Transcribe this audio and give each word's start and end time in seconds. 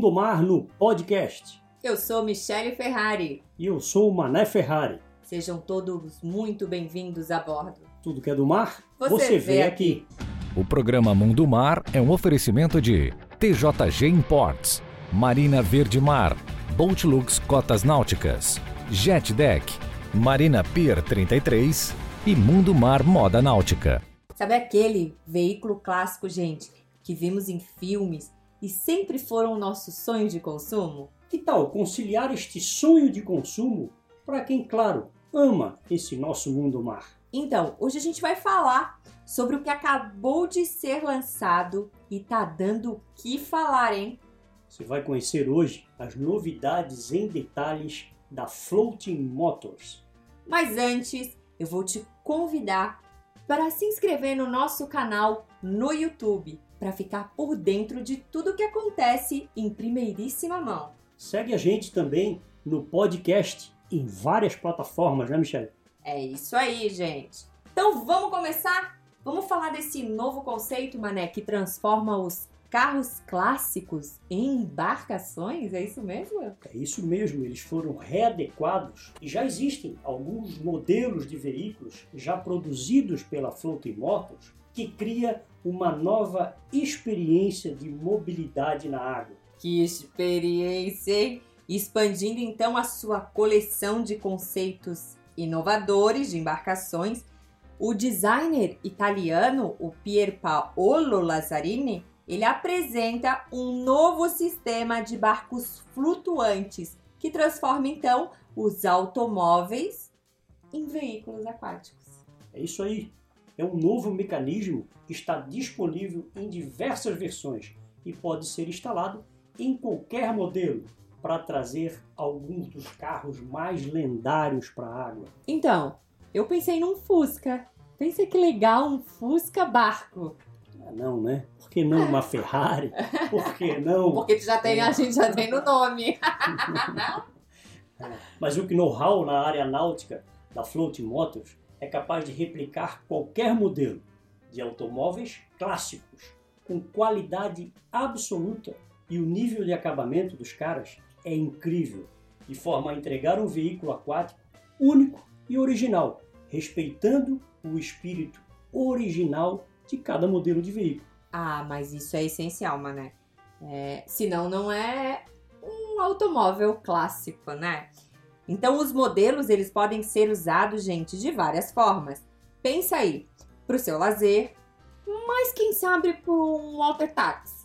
Mundo 0.00 0.12
Mar 0.12 0.42
no 0.42 0.62
podcast. 0.78 1.62
Eu 1.84 1.94
sou 1.94 2.24
Michele 2.24 2.74
Ferrari. 2.74 3.42
E 3.58 3.66
eu 3.66 3.78
sou 3.80 4.10
o 4.10 4.14
Mané 4.14 4.46
Ferrari. 4.46 4.98
Sejam 5.20 5.58
todos 5.58 6.22
muito 6.22 6.66
bem-vindos 6.66 7.30
a 7.30 7.38
bordo. 7.38 7.82
Tudo 8.02 8.22
que 8.22 8.30
é 8.30 8.34
do 8.34 8.46
mar, 8.46 8.82
Você 8.98 9.10
você, 9.10 9.38
vê 9.38 9.56
vê 9.56 9.62
aqui. 9.62 10.06
aqui. 10.08 10.58
O 10.58 10.64
programa 10.64 11.14
Mundo 11.14 11.46
Mar 11.46 11.82
é 11.92 12.00
um 12.00 12.10
oferecimento 12.10 12.80
de 12.80 13.12
TJG 13.38 14.06
Imports, 14.06 14.82
Marina 15.12 15.60
Verde 15.60 16.00
Mar, 16.00 16.34
Boatlux 16.78 17.38
Cotas 17.40 17.84
Náuticas, 17.84 18.58
Jet 18.90 19.34
Deck, 19.34 19.70
Marina 20.14 20.64
Pier 20.64 21.02
33 21.02 21.94
e 22.26 22.34
Mundo 22.34 22.74
Mar 22.74 23.02
Moda 23.02 23.42
Náutica. 23.42 24.00
Sabe 24.34 24.54
aquele 24.54 25.14
veículo 25.26 25.78
clássico, 25.78 26.26
gente, 26.26 26.70
que 27.02 27.14
vimos 27.14 27.50
em 27.50 27.60
filmes 27.60 28.32
e 28.60 28.68
sempre 28.68 29.18
foram 29.18 29.54
o 29.54 29.58
nosso 29.58 29.90
sonho 29.90 30.28
de 30.28 30.40
consumo? 30.40 31.10
Que 31.28 31.38
tal 31.38 31.70
conciliar 31.70 32.32
este 32.32 32.60
sonho 32.60 33.10
de 33.10 33.22
consumo 33.22 33.90
para 34.26 34.44
quem, 34.44 34.64
claro, 34.64 35.10
ama 35.32 35.78
esse 35.90 36.16
nosso 36.16 36.52
mundo 36.52 36.82
mar? 36.82 37.20
Então, 37.32 37.76
hoje 37.78 37.98
a 37.98 38.00
gente 38.00 38.20
vai 38.20 38.34
falar 38.34 39.00
sobre 39.24 39.56
o 39.56 39.62
que 39.62 39.70
acabou 39.70 40.46
de 40.46 40.66
ser 40.66 41.04
lançado 41.04 41.90
e 42.10 42.20
tá 42.20 42.44
dando 42.44 42.92
o 42.92 43.02
que 43.14 43.38
falar, 43.38 43.96
hein? 43.96 44.18
Você 44.68 44.84
vai 44.84 45.02
conhecer 45.02 45.48
hoje 45.48 45.86
as 45.98 46.16
novidades 46.16 47.12
em 47.12 47.28
detalhes 47.28 48.06
da 48.30 48.46
Floating 48.46 49.18
Motors. 49.18 50.04
Mas 50.46 50.76
antes, 50.76 51.36
eu 51.58 51.66
vou 51.66 51.84
te 51.84 52.04
convidar 52.24 53.00
para 53.46 53.70
se 53.70 53.84
inscrever 53.84 54.36
no 54.36 54.48
nosso 54.48 54.86
canal 54.86 55.46
no 55.62 55.92
YouTube 55.92 56.60
para 56.80 56.92
ficar 56.92 57.34
por 57.36 57.54
dentro 57.54 58.02
de 58.02 58.16
tudo 58.16 58.56
que 58.56 58.62
acontece 58.62 59.50
em 59.54 59.68
primeiríssima 59.68 60.58
mão. 60.58 60.92
Segue 61.14 61.52
a 61.52 61.58
gente 61.58 61.92
também 61.92 62.40
no 62.64 62.82
podcast 62.82 63.70
em 63.92 64.06
várias 64.06 64.56
plataformas, 64.56 65.28
né, 65.28 65.36
Michelle? 65.36 65.68
É 66.02 66.18
isso 66.18 66.56
aí, 66.56 66.88
gente. 66.88 67.44
Então 67.70 68.04
vamos 68.06 68.30
começar? 68.30 68.98
Vamos 69.22 69.44
falar 69.44 69.70
desse 69.70 70.02
novo 70.02 70.40
conceito, 70.40 70.98
Mané, 70.98 71.26
que 71.26 71.42
transforma 71.42 72.16
os 72.16 72.48
carros 72.70 73.20
clássicos 73.26 74.18
em 74.30 74.62
embarcações? 74.62 75.74
É 75.74 75.82
isso 75.82 76.00
mesmo? 76.00 76.40
É 76.42 76.56
isso 76.74 77.04
mesmo, 77.04 77.44
eles 77.44 77.60
foram 77.60 77.96
readequados 77.96 79.12
e 79.20 79.28
já 79.28 79.44
existem 79.44 79.98
alguns 80.02 80.56
modelos 80.58 81.26
de 81.26 81.36
veículos 81.36 82.06
já 82.14 82.38
produzidos 82.38 83.22
pela 83.22 83.50
Floating 83.50 83.92
Motors 83.92 84.54
que 84.72 84.88
cria 84.88 85.42
uma 85.64 85.92
nova 85.94 86.56
experiência 86.72 87.74
de 87.74 87.88
mobilidade 87.88 88.88
na 88.88 89.00
água. 89.00 89.36
Que 89.58 89.82
experiência? 89.82 91.40
Expandindo 91.68 92.40
então 92.40 92.76
a 92.76 92.82
sua 92.82 93.20
coleção 93.20 94.02
de 94.02 94.16
conceitos 94.16 95.16
inovadores 95.36 96.30
de 96.30 96.38
embarcações, 96.38 97.24
o 97.78 97.94
designer 97.94 98.78
italiano, 98.82 99.76
o 99.78 99.90
Pierpaolo 99.90 101.20
Lazzarini, 101.20 102.04
ele 102.26 102.44
apresenta 102.44 103.46
um 103.52 103.84
novo 103.84 104.28
sistema 104.28 105.00
de 105.00 105.16
barcos 105.16 105.82
flutuantes 105.92 106.98
que 107.18 107.30
transforma 107.30 107.88
então 107.88 108.30
os 108.54 108.84
automóveis 108.84 110.12
em 110.72 110.86
veículos 110.86 111.46
aquáticos. 111.46 112.24
É 112.52 112.60
isso 112.60 112.82
aí. 112.82 113.12
É 113.60 113.64
um 113.64 113.76
novo 113.76 114.10
mecanismo 114.10 114.88
que 115.06 115.12
está 115.12 115.38
disponível 115.38 116.26
em 116.34 116.48
diversas 116.48 117.14
versões 117.18 117.74
e 118.06 118.10
pode 118.10 118.46
ser 118.46 118.66
instalado 118.66 119.22
em 119.58 119.76
qualquer 119.76 120.32
modelo 120.32 120.84
para 121.20 121.38
trazer 121.38 122.02
alguns 122.16 122.68
dos 122.68 122.86
carros 122.92 123.38
mais 123.38 123.84
lendários 123.84 124.70
para 124.70 124.86
a 124.86 125.08
água. 125.08 125.26
Então, 125.46 125.96
eu 126.32 126.46
pensei 126.46 126.80
num 126.80 126.96
Fusca. 126.96 127.66
Pensei 127.98 128.24
que 128.24 128.38
legal, 128.38 128.88
um 128.88 128.98
Fusca 128.98 129.66
barco. 129.66 130.38
Ah, 130.80 130.92
não, 130.92 131.20
né? 131.20 131.44
Por 131.58 131.68
que 131.68 131.84
não 131.84 132.06
uma 132.06 132.22
Ferrari? 132.22 132.90
Por 133.28 133.52
que 133.56 133.78
não? 133.78 134.10
Porque 134.24 134.38
já 134.38 134.56
tem, 134.56 134.80
a 134.80 134.90
gente 134.90 135.14
já 135.14 135.30
tem 135.30 135.50
no 135.50 135.60
nome. 135.60 136.18
Mas 138.40 138.56
o 138.56 138.66
know-how 138.74 139.26
na 139.26 139.38
área 139.38 139.66
náutica 139.66 140.24
da 140.54 140.64
Floating 140.64 141.04
Motors 141.04 141.59
é 141.80 141.86
capaz 141.86 142.24
de 142.24 142.32
replicar 142.32 143.02
qualquer 143.08 143.54
modelo 143.54 144.02
de 144.50 144.60
automóveis 144.60 145.40
clássicos 145.58 146.34
com 146.64 146.80
qualidade 146.80 147.72
absoluta 147.90 148.76
e 149.08 149.18
o 149.18 149.26
nível 149.26 149.64
de 149.64 149.72
acabamento 149.72 150.36
dos 150.36 150.52
caras 150.52 150.98
é 151.24 151.34
incrível, 151.34 152.06
de 152.46 152.54
forma 152.54 152.90
a 152.90 152.94
entregar 152.94 153.40
um 153.40 153.46
veículo 153.46 153.92
aquático 153.92 154.40
único 154.78 155.26
e 155.48 155.58
original, 155.58 156.20
respeitando 156.48 157.40
o 157.64 157.76
espírito 157.76 158.40
original 158.72 159.66
de 159.86 159.96
cada 159.96 160.28
modelo 160.28 160.62
de 160.62 160.70
veículo. 160.70 161.06
Ah, 161.32 161.64
mas 161.68 161.92
isso 161.92 162.16
é 162.16 162.24
essencial, 162.24 162.78
mané. 162.78 163.12
É, 163.62 164.04
senão 164.06 164.48
não 164.48 164.70
é 164.70 165.24
um 165.62 166.00
automóvel 166.00 166.76
clássico, 166.76 167.52
né? 167.52 167.90
Então 168.50 168.78
os 168.78 168.92
modelos 168.92 169.48
eles 169.48 169.70
podem 169.70 170.02
ser 170.02 170.28
usados, 170.28 170.82
gente, 170.82 171.16
de 171.16 171.30
várias 171.30 171.70
formas. 171.70 172.20
Pensa 172.60 172.96
aí, 172.96 173.28
para 173.64 173.76
o 173.76 173.78
seu 173.78 173.96
lazer, 173.96 174.54
mas 175.06 175.52
quem 175.52 175.72
sabe 175.72 176.14
para 176.14 176.32
um 176.32 176.78
water 176.78 177.14
taxi. 177.14 177.64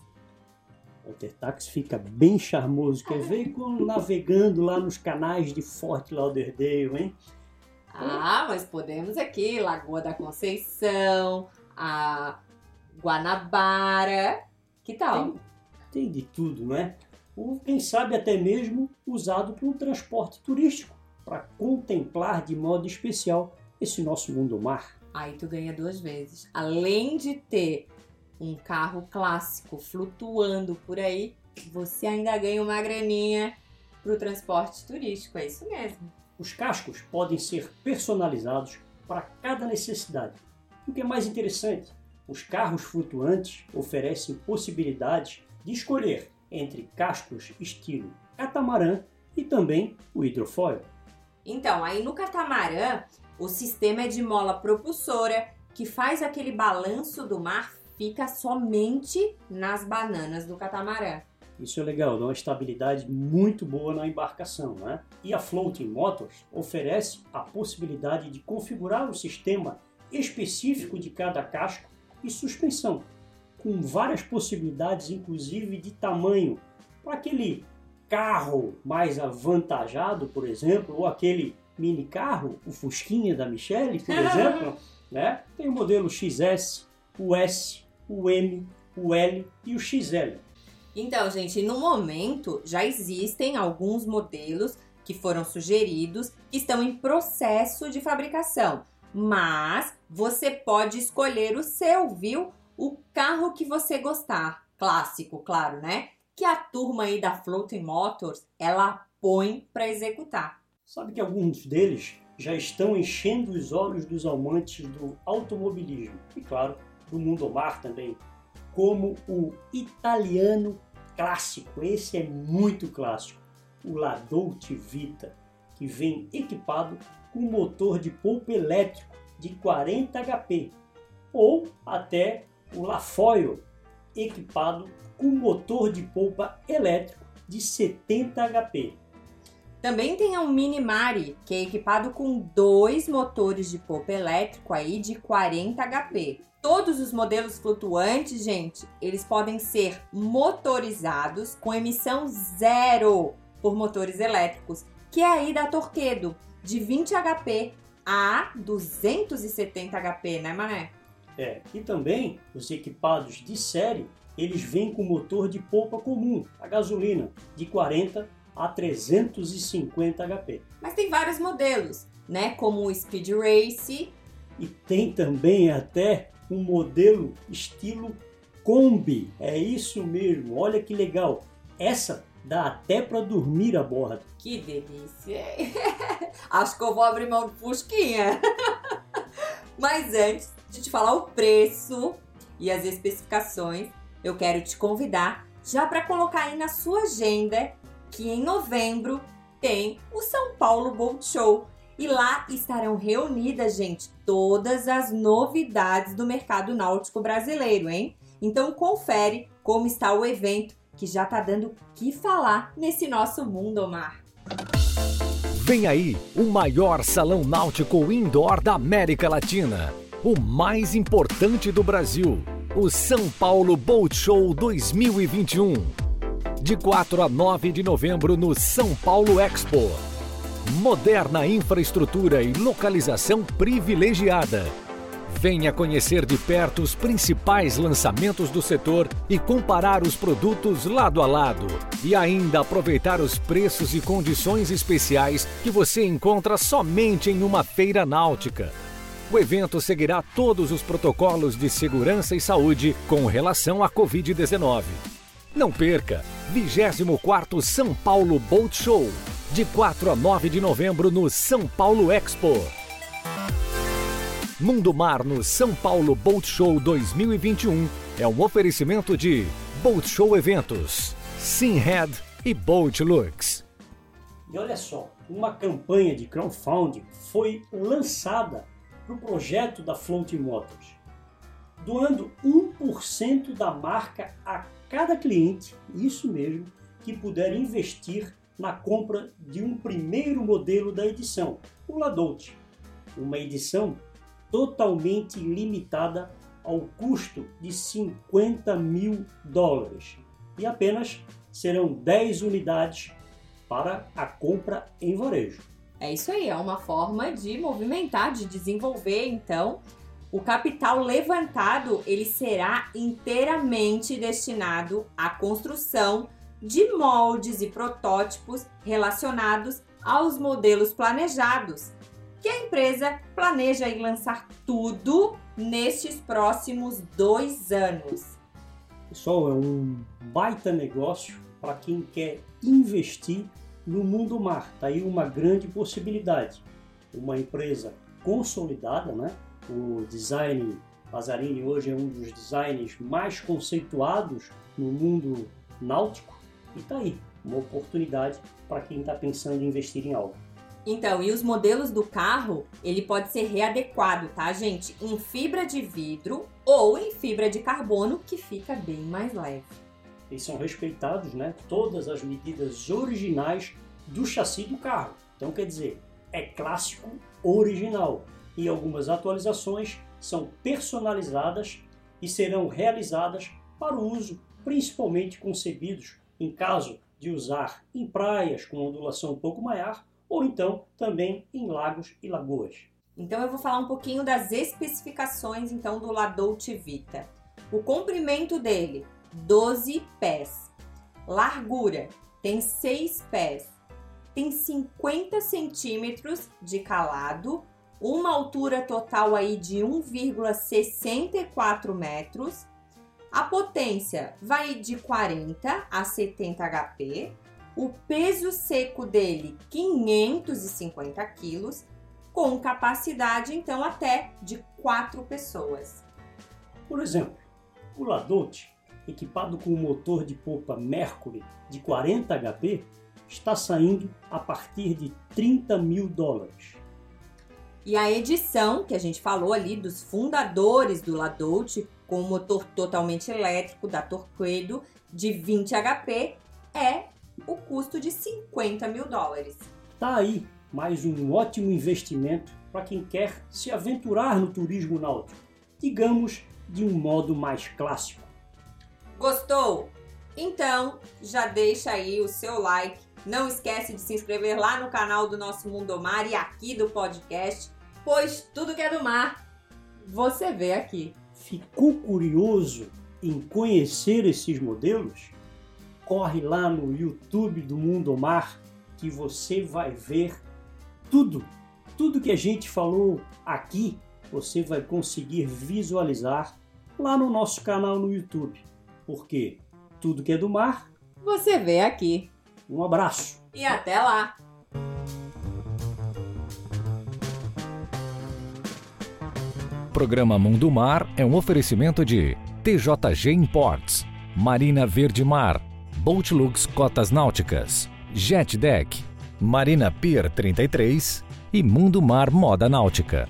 O 1.04 1.10
Altertax 1.10 1.68
fica 1.68 1.98
bem 1.98 2.38
charmoso, 2.38 3.04
quer 3.04 3.20
ver 3.20 3.50
como 3.50 3.84
navegando 3.84 4.62
lá 4.62 4.80
nos 4.80 4.96
canais 4.96 5.52
de 5.52 5.62
Fort 5.64 6.12
Lauderdale, 6.12 6.96
hein? 6.96 7.16
Ah, 7.92 8.46
mas 8.48 8.64
podemos 8.64 9.18
aqui, 9.18 9.60
Lagoa 9.60 10.02
da 10.02 10.14
Conceição, 10.14 11.48
a 11.76 12.40
Guanabara, 13.02 14.44
que 14.84 14.94
tal? 14.94 15.32
Tem, 15.32 15.42
tem 15.92 16.12
de 16.12 16.22
tudo, 16.22 16.66
não 16.66 16.76
é? 16.76 16.96
Ou 17.36 17.60
quem 17.60 17.80
sabe 17.80 18.16
até 18.16 18.38
mesmo 18.38 18.90
usado 19.06 19.54
para 19.54 19.68
um 19.68 19.74
transporte 19.74 20.40
turístico, 20.42 20.96
para 21.24 21.42
contemplar 21.58 22.44
de 22.46 22.56
modo 22.56 22.88
especial 22.88 23.56
esse 23.80 24.02
nosso 24.02 24.32
mundo 24.32 24.60
mar. 24.60 24.98
Aí 25.14 25.34
tu 25.34 25.48
ganha 25.48 25.74
duas 25.74 26.00
vezes. 26.00 26.50
Além 26.54 27.18
de 27.18 27.36
ter 27.36 27.88
um 28.40 28.56
carro 28.56 29.08
clássico 29.10 29.78
flutuando 29.78 30.76
por 30.86 31.00
aí, 31.00 31.36
você 31.72 32.08
ainda 32.08 32.38
ganha 32.38 32.62
uma 32.62 32.82
graninha 32.82 33.56
pro 34.04 34.18
transporte 34.18 34.86
turístico. 34.86 35.38
É 35.38 35.48
isso 35.48 35.68
mesmo. 35.68 36.12
Os 36.38 36.54
cascos 36.54 37.02
podem 37.02 37.38
ser 37.38 37.72
personalizados 37.84 38.78
para 39.08 39.22
cada 39.22 39.66
necessidade. 39.66 40.36
O 40.88 40.92
que 40.92 41.02
é 41.02 41.04
mais 41.04 41.26
interessante, 41.26 41.92
os 42.28 42.44
carros 42.44 42.84
flutuantes 42.84 43.66
oferecem 43.74 44.36
possibilidades 44.36 45.42
de 45.64 45.72
escolher 45.72 46.30
entre 46.52 46.90
cascos 46.96 47.54
estilo 47.60 48.12
catamarã 48.38 49.02
e 49.36 49.44
também 49.44 49.96
o 50.14 50.24
hidrofoil. 50.24 50.82
Então, 51.46 51.84
aí 51.84 52.04
no 52.04 52.14
catamarã, 52.14 53.04
o 53.38 53.48
sistema 53.48 54.04
é 54.04 54.08
de 54.08 54.24
mola 54.24 54.54
propulsora 54.54 55.48
que 55.74 55.86
faz 55.86 56.24
aquele 56.24 56.52
balanço 56.52 57.28
do 57.28 57.40
mar 57.40 57.74
fica 57.98 58.28
somente 58.28 59.36
nas 59.50 59.84
bananas 59.84 60.46
do 60.46 60.58
catamarã. 60.58 61.22
Isso 61.60 61.80
é 61.80 61.84
legal, 61.84 62.20
dá 62.20 62.26
uma 62.26 62.34
estabilidade 62.34 63.10
muito 63.10 63.66
boa 63.66 63.94
na 63.94 64.08
embarcação, 64.08 64.76
né? 64.76 65.02
E 65.24 65.34
a 65.34 65.40
Floating 65.40 65.88
Motors 65.88 66.46
oferece 66.52 67.22
a 67.32 67.40
possibilidade 67.40 68.30
de 68.30 68.40
configurar 68.40 69.10
o 69.10 69.14
sistema 69.14 69.80
específico 70.12 71.00
de 71.00 71.10
cada 71.10 71.42
casco 71.42 71.90
e 72.24 72.30
suspensão, 72.30 73.04
com 73.66 73.82
várias 73.82 74.22
possibilidades, 74.22 75.10
inclusive 75.10 75.78
de 75.78 75.90
tamanho, 75.90 76.60
para 77.04 77.16
aquele 77.16 77.66
carro 78.08 78.76
mais 78.86 79.18
avantajado, 79.18 80.28
por 80.28 80.48
exemplo, 80.48 80.96
ou 80.96 81.08
aquele 81.08 81.56
mini 81.76 82.06
carro, 82.06 82.60
o 82.64 82.72
Fusquinha 82.72 83.36
da 83.36 83.50
Michelle, 83.50 84.00
por 84.00 84.14
exemplo, 84.14 84.78
né? 85.12 85.42
Tem 85.58 85.68
o 85.68 85.72
modelo 85.72 86.08
XS, 86.08 86.88
o 87.18 87.36
S, 87.36 87.80
o 88.08 88.30
M, 88.30 88.68
o 88.96 89.16
L 89.16 89.48
e 89.66 89.76
o 89.76 89.80
XL. 89.80 90.38
Então, 90.96 91.32
gente, 91.32 91.64
no 91.64 91.80
momento 91.80 92.62
já 92.64 92.86
existem 92.86 93.58
alguns 93.58 94.06
modelos 94.06 94.78
que 95.04 95.16
foram 95.16 95.44
sugeridos 95.44 96.30
que 96.52 96.58
estão 96.58 96.84
em 96.84 96.98
processo 96.98 97.90
de 97.90 98.00
fabricação, 98.00 98.84
mas 99.12 99.92
você 100.08 100.52
pode 100.52 101.00
escolher 101.00 101.58
o 101.58 101.64
seu, 101.64 102.14
viu? 102.14 102.54
O 102.78 102.98
carro 103.14 103.54
que 103.54 103.64
você 103.64 103.98
gostar, 104.00 104.68
clássico, 104.78 105.40
claro, 105.40 105.82
né? 105.82 106.10
Que 106.36 106.44
a 106.44 106.56
turma 106.56 107.04
aí 107.04 107.22
da 107.22 107.36
Floating 107.36 107.84
Motors 107.84 108.46
ela 108.60 109.06
põe 109.22 109.68
para 109.72 109.88
executar. 109.88 110.62
Sabe 110.86 111.14
que 111.14 111.22
alguns 111.22 111.66
deles 111.66 112.16
já 112.38 112.54
estão 112.54 112.98
enchendo 112.98 113.52
os 113.52 113.72
olhos 113.72 114.06
dos 114.06 114.26
amantes 114.26 114.88
do 114.88 115.18
automobilismo? 115.26 116.20
E, 116.36 116.42
claro, 116.42 116.78
do 117.10 117.18
mundo 117.18 117.50
mar 117.50 117.82
também, 117.82 118.18
como 118.74 119.16
o 119.28 119.54
italiano 119.72 120.80
clássico, 121.16 121.82
esse 121.82 122.18
é 122.18 122.24
muito 122.24 122.90
clássico, 122.90 123.42
o 123.86 123.94
Ladouti 123.94 124.76
Vita, 124.76 125.36
que 125.76 125.88
vem 125.88 126.28
equipado 126.34 126.98
com 127.32 127.40
motor 127.40 128.00
de 128.00 128.10
polpa 128.10 128.52
elétrico 128.52 129.16
de 129.40 129.50
40 129.56 130.22
HP, 130.24 130.72
ou 131.32 131.68
até 131.86 132.46
o 132.74 132.84
Lafoil, 132.84 133.62
equipado 134.16 134.90
com 135.18 135.28
motor 135.28 135.92
de 135.92 136.04
polpa 136.04 136.60
elétrico 136.68 137.24
de 137.48 137.62
70 137.62 138.50
HP. 138.50 138.94
Também 139.82 140.16
tem 140.16 140.38
um 140.38 140.48
Mini 140.48 140.80
Mari, 140.80 141.38
que 141.46 141.54
é 141.54 141.62
equipado 141.62 142.10
com 142.10 142.40
dois 142.40 143.08
motores 143.08 143.70
de 143.70 143.78
polpa 143.78 144.12
elétrico 144.12 144.74
aí 144.74 145.00
de 145.00 145.16
40 145.16 145.84
HP. 145.84 146.42
Todos 146.60 147.00
os 147.00 147.14
modelos 147.14 147.60
flutuantes, 147.60 148.44
gente, 148.44 148.88
eles 149.00 149.24
podem 149.24 149.60
ser 149.60 150.02
motorizados 150.12 151.54
com 151.54 151.72
emissão 151.72 152.28
zero 152.28 153.36
por 153.62 153.76
motores 153.76 154.20
elétricos, 154.20 154.84
que 155.12 155.22
é 155.22 155.32
aí 155.32 155.54
da 155.54 155.68
Torquedo, 155.68 156.36
de 156.64 156.80
20 156.80 157.14
HP 157.14 157.74
a 158.04 158.52
270 158.56 160.02
HP, 160.02 160.40
né, 160.40 160.52
Mané? 160.52 160.90
É, 161.38 161.62
e 161.74 161.82
também 161.82 162.40
os 162.54 162.70
equipados 162.72 163.36
de 163.36 163.58
série, 163.58 164.08
eles 164.38 164.62
vêm 164.62 164.94
com 164.94 165.04
motor 165.04 165.50
de 165.50 165.60
polpa 165.60 166.00
comum, 166.00 166.46
a 166.60 166.68
gasolina, 166.68 167.32
de 167.56 167.66
40 167.66 168.28
a 168.56 168.68
350 168.68 170.26
HP. 170.26 170.62
Mas 170.82 170.94
tem 170.94 171.10
vários 171.10 171.40
modelos, 171.40 172.08
né, 172.28 172.52
como 172.52 172.86
o 172.86 172.94
Speed 172.94 173.30
Race. 173.30 174.10
E 174.58 174.68
tem 174.68 175.12
também 175.12 175.72
até 175.72 176.32
um 176.50 176.64
modelo 176.64 177.34
estilo 177.50 178.16
Kombi. 178.64 179.32
É 179.40 179.58
isso 179.58 180.04
mesmo, 180.04 180.58
olha 180.58 180.82
que 180.82 180.94
legal. 180.94 181.42
Essa 181.78 182.26
dá 182.44 182.68
até 182.68 183.02
para 183.02 183.22
dormir 183.22 183.76
a 183.76 183.84
bordo. 183.84 184.22
Que 184.38 184.60
delícia! 184.60 185.44
Acho 186.50 186.78
que 186.78 186.84
eu 186.84 186.94
vou 186.94 187.04
abrir 187.04 187.28
mão 187.28 187.50
do 187.50 187.56
Fusquinha. 187.56 188.40
Mas 189.78 190.14
antes 190.14 190.55
de 190.76 190.82
te 190.82 190.92
falar 190.92 191.14
o 191.14 191.24
preço 191.24 192.14
e 192.60 192.70
as 192.70 192.86
especificações, 192.86 193.90
eu 194.24 194.36
quero 194.36 194.62
te 194.62 194.78
convidar 194.78 195.48
já 195.64 195.88
para 195.88 196.02
colocar 196.02 196.44
aí 196.44 196.58
na 196.58 196.68
sua 196.68 197.04
agenda 197.04 197.72
que 198.12 198.30
em 198.30 198.44
novembro 198.44 199.22
tem 199.60 199.98
o 200.14 200.22
São 200.22 200.56
Paulo 200.56 200.92
Boat 200.92 201.26
Show. 201.26 201.68
E 201.98 202.08
lá 202.08 202.46
estarão 202.50 202.98
reunidas, 202.98 203.78
gente, 203.78 204.10
todas 204.26 204.88
as 204.88 205.12
novidades 205.12 206.14
do 206.14 206.26
mercado 206.26 206.76
náutico 206.76 207.22
brasileiro, 207.22 207.90
hein? 207.90 208.18
Então 208.42 208.74
confere 208.74 209.48
como 209.64 209.88
está 209.88 210.14
o 210.14 210.26
evento 210.26 210.76
que 210.98 211.08
já 211.08 211.26
tá 211.26 211.40
dando 211.40 211.68
o 211.68 211.76
que 211.96 212.12
falar 212.12 212.74
nesse 212.76 213.08
nosso 213.08 213.46
mundo, 213.46 213.82
Omar. 213.82 214.22
Vem 215.66 215.88
aí 215.88 216.16
o 216.36 216.44
maior 216.44 217.04
salão 217.04 217.44
náutico 217.44 218.12
indoor 218.12 218.62
da 218.62 218.76
América 218.76 219.28
Latina, 219.28 219.92
o 220.26 220.42
mais 220.42 220.96
importante 220.96 221.72
do 221.72 221.84
Brasil, 221.84 222.42
o 222.76 222.90
São 222.90 223.30
Paulo 223.30 223.78
Boat 223.78 224.16
Show 224.16 224.56
2021. 224.56 225.74
De 226.60 226.76
4 226.76 227.22
a 227.22 227.30
9 227.30 227.72
de 227.72 227.84
novembro 227.84 228.36
no 228.36 228.60
São 228.60 228.96
Paulo 228.96 229.40
Expo. 229.40 229.92
Moderna 230.82 231.46
infraestrutura 231.46 232.42
e 232.42 232.54
localização 232.54 233.44
privilegiada 233.44 234.66
Venha 235.40 235.72
conhecer 235.72 236.26
de 236.26 236.38
perto 236.38 236.82
os 236.82 236.96
principais 236.96 237.78
lançamentos 237.78 238.50
do 238.50 238.62
setor 238.62 239.08
e 239.30 239.38
comparar 239.38 240.02
os 240.02 240.16
produtos 240.16 240.86
lado 240.86 241.22
a 241.22 241.28
lado. 241.28 241.68
E 242.04 242.16
ainda 242.16 242.62
aproveitar 242.62 243.20
os 243.20 243.38
preços 243.38 243.94
e 243.94 244.02
condições 244.02 244.72
especiais 244.72 245.48
que 245.62 245.70
você 245.70 246.04
encontra 246.06 246.58
somente 246.58 247.30
em 247.30 247.44
uma 247.44 247.64
feira 247.64 248.06
náutica. 248.06 248.72
O 249.32 249.40
evento 249.40 249.82
seguirá 249.82 250.22
todos 250.22 250.72
os 250.72 250.84
protocolos 250.84 251.56
de 251.56 251.68
segurança 251.68 252.36
e 252.36 252.40
saúde 252.40 252.96
com 253.08 253.26
relação 253.26 253.84
à 253.84 253.90
Covid-19. 253.90 254.84
Não 255.56 255.72
perca! 255.72 256.24
24º 256.54 257.60
São 257.60 257.96
Paulo 257.96 258.38
Boat 258.38 258.84
Show, 258.84 259.10
de 259.52 259.66
4 259.66 260.12
a 260.12 260.16
9 260.16 260.48
de 260.48 260.62
novembro 260.62 261.10
no 261.10 261.28
São 261.28 261.68
Paulo 261.68 262.12
Expo. 262.12 262.54
Mundo 264.60 264.94
Mar 264.94 265.24
no 265.24 265.44
São 265.44 265.74
Paulo 265.74 266.14
Boat 266.14 266.46
Show 266.48 266.80
2021 266.80 267.90
é 268.20 268.28
um 268.28 268.42
oferecimento 268.44 269.18
de 269.18 269.48
Boat 269.82 270.08
Show 270.08 270.38
Eventos, 270.38 271.16
Simhead 271.40 272.14
e 272.46 272.54
Boat 272.54 273.04
Lux. 273.04 273.66
E 274.54 274.58
olha 274.60 274.78
só, 274.78 275.12
uma 275.28 275.52
campanha 275.56 276.16
de 276.16 276.28
crowdfunding 276.28 277.04
foi 277.32 277.64
lançada 277.74 278.64
para 279.06 279.16
o 279.16 279.20
projeto 279.20 279.82
da 279.82 279.96
Floating 279.96 280.38
Motors, 280.38 280.96
doando 281.86 282.32
1% 282.44 283.54
da 283.54 283.72
marca 283.72 284.34
a 284.46 284.66
cada 284.90 285.16
cliente, 285.16 285.76
isso 285.94 286.28
mesmo, 286.28 286.66
que 287.04 287.16
puder 287.16 287.56
investir 287.56 288.36
na 288.58 288.74
compra 288.74 289.32
de 289.40 289.64
um 289.64 289.78
primeiro 289.78 290.44
modelo 290.44 290.92
da 290.92 291.06
edição, 291.06 291.60
o 291.88 291.98
Ladote, 291.98 292.58
uma 293.18 293.38
edição 293.38 293.98
totalmente 294.52 295.40
limitada 295.40 296.32
ao 296.64 296.82
custo 296.98 297.46
de 297.62 297.72
50 297.72 298.76
mil 298.78 299.26
dólares 299.44 300.18
e 300.58 300.66
apenas 300.66 301.22
serão 301.52 301.94
10 301.94 302.42
unidades 302.42 303.12
para 303.68 304.08
a 304.16 304.26
compra 304.26 304.88
em 305.00 305.16
varejo. 305.16 305.62
É 306.06 306.14
isso 306.14 306.32
aí, 306.32 306.50
é 306.50 306.56
uma 306.56 306.78
forma 306.78 307.32
de 307.32 307.58
movimentar, 307.58 308.32
de 308.32 308.46
desenvolver, 308.46 309.28
então, 309.28 309.80
o 310.32 310.40
capital 310.40 311.00
levantado, 311.02 312.04
ele 312.06 312.26
será 312.26 312.92
inteiramente 312.94 314.16
destinado 314.16 315.08
à 315.18 315.32
construção 315.32 316.30
de 316.62 316.94
moldes 316.94 317.60
e 317.60 317.68
protótipos 317.68 318.68
relacionados 318.84 319.82
aos 320.04 320.38
modelos 320.38 320.94
planejados 320.94 321.92
que 322.40 322.48
a 322.48 322.66
empresa 322.66 323.20
planeja 323.34 323.88
lançar 324.00 324.48
tudo 324.64 325.36
nestes 325.58 326.18
próximos 326.18 327.02
dois 327.18 327.72
anos. 327.72 328.38
Pessoal, 329.10 329.50
é 329.50 329.54
um 329.54 330.04
baita 330.26 330.72
negócio 330.72 331.36
para 331.60 331.74
quem 331.74 332.02
quer 332.02 332.42
investir 332.62 333.46
no 333.86 334.04
mundo 334.04 334.40
mar. 334.40 334.72
Está 334.76 334.88
aí 334.88 335.02
uma 335.02 335.26
grande 335.26 335.68
possibilidade. 335.68 336.62
Uma 337.14 337.38
empresa 337.38 337.94
consolidada, 338.24 339.12
né? 339.12 339.32
O 339.70 340.06
design 340.10 340.78
Lazzarini 341.12 341.64
hoje 341.64 341.92
é 341.92 341.96
um 341.96 342.08
dos 342.08 342.32
designs 342.32 342.98
mais 343.00 343.40
conceituados 343.40 344.50
no 344.78 344.92
mundo 344.92 345.48
náutico 345.82 346.38
e 346.76 346.80
está 346.80 346.98
aí 346.98 347.18
uma 347.44 347.58
oportunidade 347.58 348.40
para 348.68 348.82
quem 348.82 349.02
está 349.02 349.14
pensando 349.14 349.62
em 349.62 349.68
investir 349.68 350.06
em 350.06 350.14
algo. 350.14 350.36
Então, 350.86 351.22
e 351.24 351.32
os 351.32 351.42
modelos 351.42 351.90
do 351.90 352.04
carro, 352.04 352.66
ele 352.84 353.02
pode 353.02 353.32
ser 353.32 353.48
readequado, 353.48 354.28
tá, 354.36 354.54
gente? 354.54 354.96
Em 355.02 355.18
fibra 355.18 355.66
de 355.66 355.82
vidro 355.82 356.46
ou 356.64 356.98
em 356.98 357.12
fibra 357.12 357.50
de 357.50 357.60
carbono, 357.60 358.20
que 358.26 358.38
fica 358.38 358.76
bem 358.76 358.98
mais 358.98 359.34
leve. 359.34 359.64
E 360.32 360.40
são 360.40 360.58
respeitados, 360.58 361.34
né, 361.34 361.54
todas 361.70 362.08
as 362.08 362.24
medidas 362.24 362.90
originais 362.90 363.74
do 364.08 364.26
chassi 364.26 364.64
do 364.64 364.78
carro. 364.78 365.14
Então, 365.38 365.52
quer 365.52 365.66
dizer, 365.66 366.02
é 366.32 366.42
clássico 366.42 367.10
original. 367.44 368.26
E 368.58 368.68
algumas 368.68 369.10
atualizações 369.10 370.00
são 370.20 370.50
personalizadas 370.64 371.80
e 372.22 372.28
serão 372.28 372.68
realizadas 372.68 373.52
para 373.80 373.96
o 373.96 374.12
uso 374.12 374.40
principalmente 374.64 375.40
concebidos 375.40 376.18
em 376.40 376.52
caso 376.52 377.00
de 377.20 377.30
usar 377.30 377.86
em 377.94 378.08
praias 378.08 378.66
com 378.66 378.78
ondulação 378.78 379.34
um 379.34 379.40
pouco 379.40 379.62
maior 379.62 380.04
ou 380.28 380.44
então 380.44 380.86
também 380.98 381.46
em 381.54 381.68
lagos 381.68 382.16
e 382.22 382.28
lagoas. 382.28 382.76
Então 383.16 383.42
eu 383.42 383.50
vou 383.50 383.60
falar 383.60 383.80
um 383.80 383.88
pouquinho 383.88 384.24
das 384.24 384.52
especificações 384.52 385.72
então 385.72 386.00
do 386.00 386.12
Ladouce 386.12 386.76
Vita. 386.76 387.30
O 387.72 387.82
comprimento 387.82 388.60
dele, 388.60 389.06
12 389.44 390.02
pés. 390.20 390.72
Largura, 391.28 392.10
tem 392.42 392.60
6 392.62 393.22
pés. 393.30 393.70
Tem 394.34 394.50
50 394.52 395.40
centímetros 395.42 396.50
de 396.62 396.80
calado, 396.80 397.64
uma 398.02 398.32
altura 398.32 398.82
total 398.82 399.36
aí 399.36 399.58
de 399.58 399.78
1,64 399.78 401.94
metros. 401.94 402.66
A 403.32 403.44
potência 403.44 404.34
vai 404.42 404.74
de 404.76 404.98
40 404.98 405.88
a 405.90 406.04
70 406.04 406.70
HP 406.70 407.32
o 407.76 407.90
peso 408.08 408.52
seco 408.52 409.06
dele 409.06 409.58
550 409.70 411.26
quilos, 411.28 411.86
com 412.32 412.60
capacidade 412.60 413.54
então 413.54 413.84
até 413.84 414.34
de 414.42 414.64
quatro 414.82 415.24
pessoas. 415.24 416.04
Por 416.88 417.02
exemplo, 417.02 417.38
o 417.98 418.04
Ladote 418.04 418.75
equipado 419.08 419.58
com 419.58 419.72
um 419.72 419.78
motor 419.78 420.26
de 420.26 420.36
popa 420.36 420.76
Mercury 420.76 421.44
de 421.70 421.80
40 421.80 422.38
HP, 422.38 422.84
está 423.28 423.56
saindo 423.56 424.10
a 424.30 424.40
partir 424.40 424.94
de 424.94 425.12
30 425.34 425.78
mil 425.78 426.08
dólares. 426.08 426.76
E 427.86 427.96
a 427.96 428.12
edição 428.12 428.84
que 428.84 428.96
a 428.96 429.00
gente 429.00 429.22
falou 429.22 429.54
ali 429.54 429.76
dos 429.76 430.02
fundadores 430.02 431.02
do 431.02 431.16
Ladoute, 431.16 431.88
com 432.08 432.22
o 432.22 432.28
motor 432.28 432.64
totalmente 432.76 433.30
elétrico 433.30 433.88
da 433.88 434.02
Torquedo 434.02 434.82
de 435.14 435.32
20 435.32 435.72
HP, 435.72 436.36
é 436.74 437.06
o 437.46 437.56
custo 437.56 438.00
de 438.00 438.12
50 438.12 438.88
mil 438.88 439.08
dólares. 439.08 439.58
Tá 440.00 440.16
aí 440.16 440.48
mais 440.74 441.06
um 441.06 441.32
ótimo 441.32 441.72
investimento 441.72 442.52
para 442.72 442.84
quem 442.84 443.06
quer 443.06 443.42
se 443.50 443.72
aventurar 443.72 444.38
no 444.38 444.48
turismo 444.48 445.00
náutico, 445.00 445.40
digamos 445.80 446.44
de 446.68 446.84
um 446.84 446.92
modo 446.92 447.34
mais 447.34 447.70
clássico. 447.70 448.25
Gostou? 449.18 449.90
Então 450.38 451.00
já 451.22 451.48
deixa 451.48 451.92
aí 451.92 452.22
o 452.22 452.28
seu 452.28 452.60
like. 452.60 453.00
Não 453.26 453.48
esquece 453.48 453.94
de 453.94 454.02
se 454.02 454.14
inscrever 454.14 454.60
lá 454.60 454.80
no 454.80 454.90
canal 454.90 455.28
do 455.28 455.38
nosso 455.38 455.68
Mundo 455.68 456.00
Mar 456.00 456.30
e 456.30 456.36
aqui 456.36 456.76
do 456.76 456.90
podcast, 456.90 457.72
pois 458.04 458.48
tudo 458.54 458.76
que 458.76 458.82
é 458.82 458.96
do 458.96 459.04
mar 459.04 459.46
você 460.06 460.54
vê 460.54 460.74
aqui. 460.74 461.14
Ficou 461.34 461.96
curioso 461.96 462.90
em 463.22 463.42
conhecer 463.42 464.26
esses 464.26 464.60
modelos? 464.60 465.32
Corre 466.06 466.42
lá 466.42 466.70
no 466.70 466.96
YouTube 466.96 467.62
do 467.62 467.76
Mundo 467.76 468.16
Mar 468.16 468.60
que 468.98 469.10
você 469.10 469.64
vai 469.64 469.92
ver 469.92 470.36
tudo, 471.10 471.44
tudo 471.98 472.22
que 472.22 472.32
a 472.32 472.36
gente 472.36 472.70
falou 472.70 473.20
aqui, 473.46 473.98
você 474.32 474.62
vai 474.62 474.82
conseguir 474.82 475.46
visualizar 475.46 476.58
lá 476.98 477.18
no 477.18 477.30
nosso 477.30 477.62
canal 477.62 478.00
no 478.00 478.14
YouTube. 478.14 478.64
Porque 479.06 479.58
tudo 480.02 480.24
que 480.24 480.34
é 480.34 480.38
do 480.38 480.50
mar, 480.50 480.90
você 481.24 481.58
vê 481.58 481.82
aqui. 481.82 482.30
Um 482.70 482.84
abraço 482.84 483.44
e 483.54 483.66
até 483.66 484.00
lá. 484.00 484.36
Programa 489.94 490.38
Mundo 490.38 490.70
Mar 490.70 491.08
é 491.16 491.26
um 491.26 491.36
oferecimento 491.36 492.04
de 492.04 492.36
TJG 492.64 493.32
Imports, 493.32 494.06
Marina 494.36 494.86
Verde 494.86 495.24
Mar, 495.24 495.62
Boatlux 496.00 496.66
Cotas 496.66 497.12
Náuticas, 497.12 497.90
Jet 498.14 498.58
Deck, 498.58 499.02
Marina 499.40 499.90
Pier 499.90 500.30
33 500.30 501.24
e 501.54 501.64
Mundo 501.64 502.02
Mar 502.02 502.30
Moda 502.30 502.68
Náutica. 502.68 503.30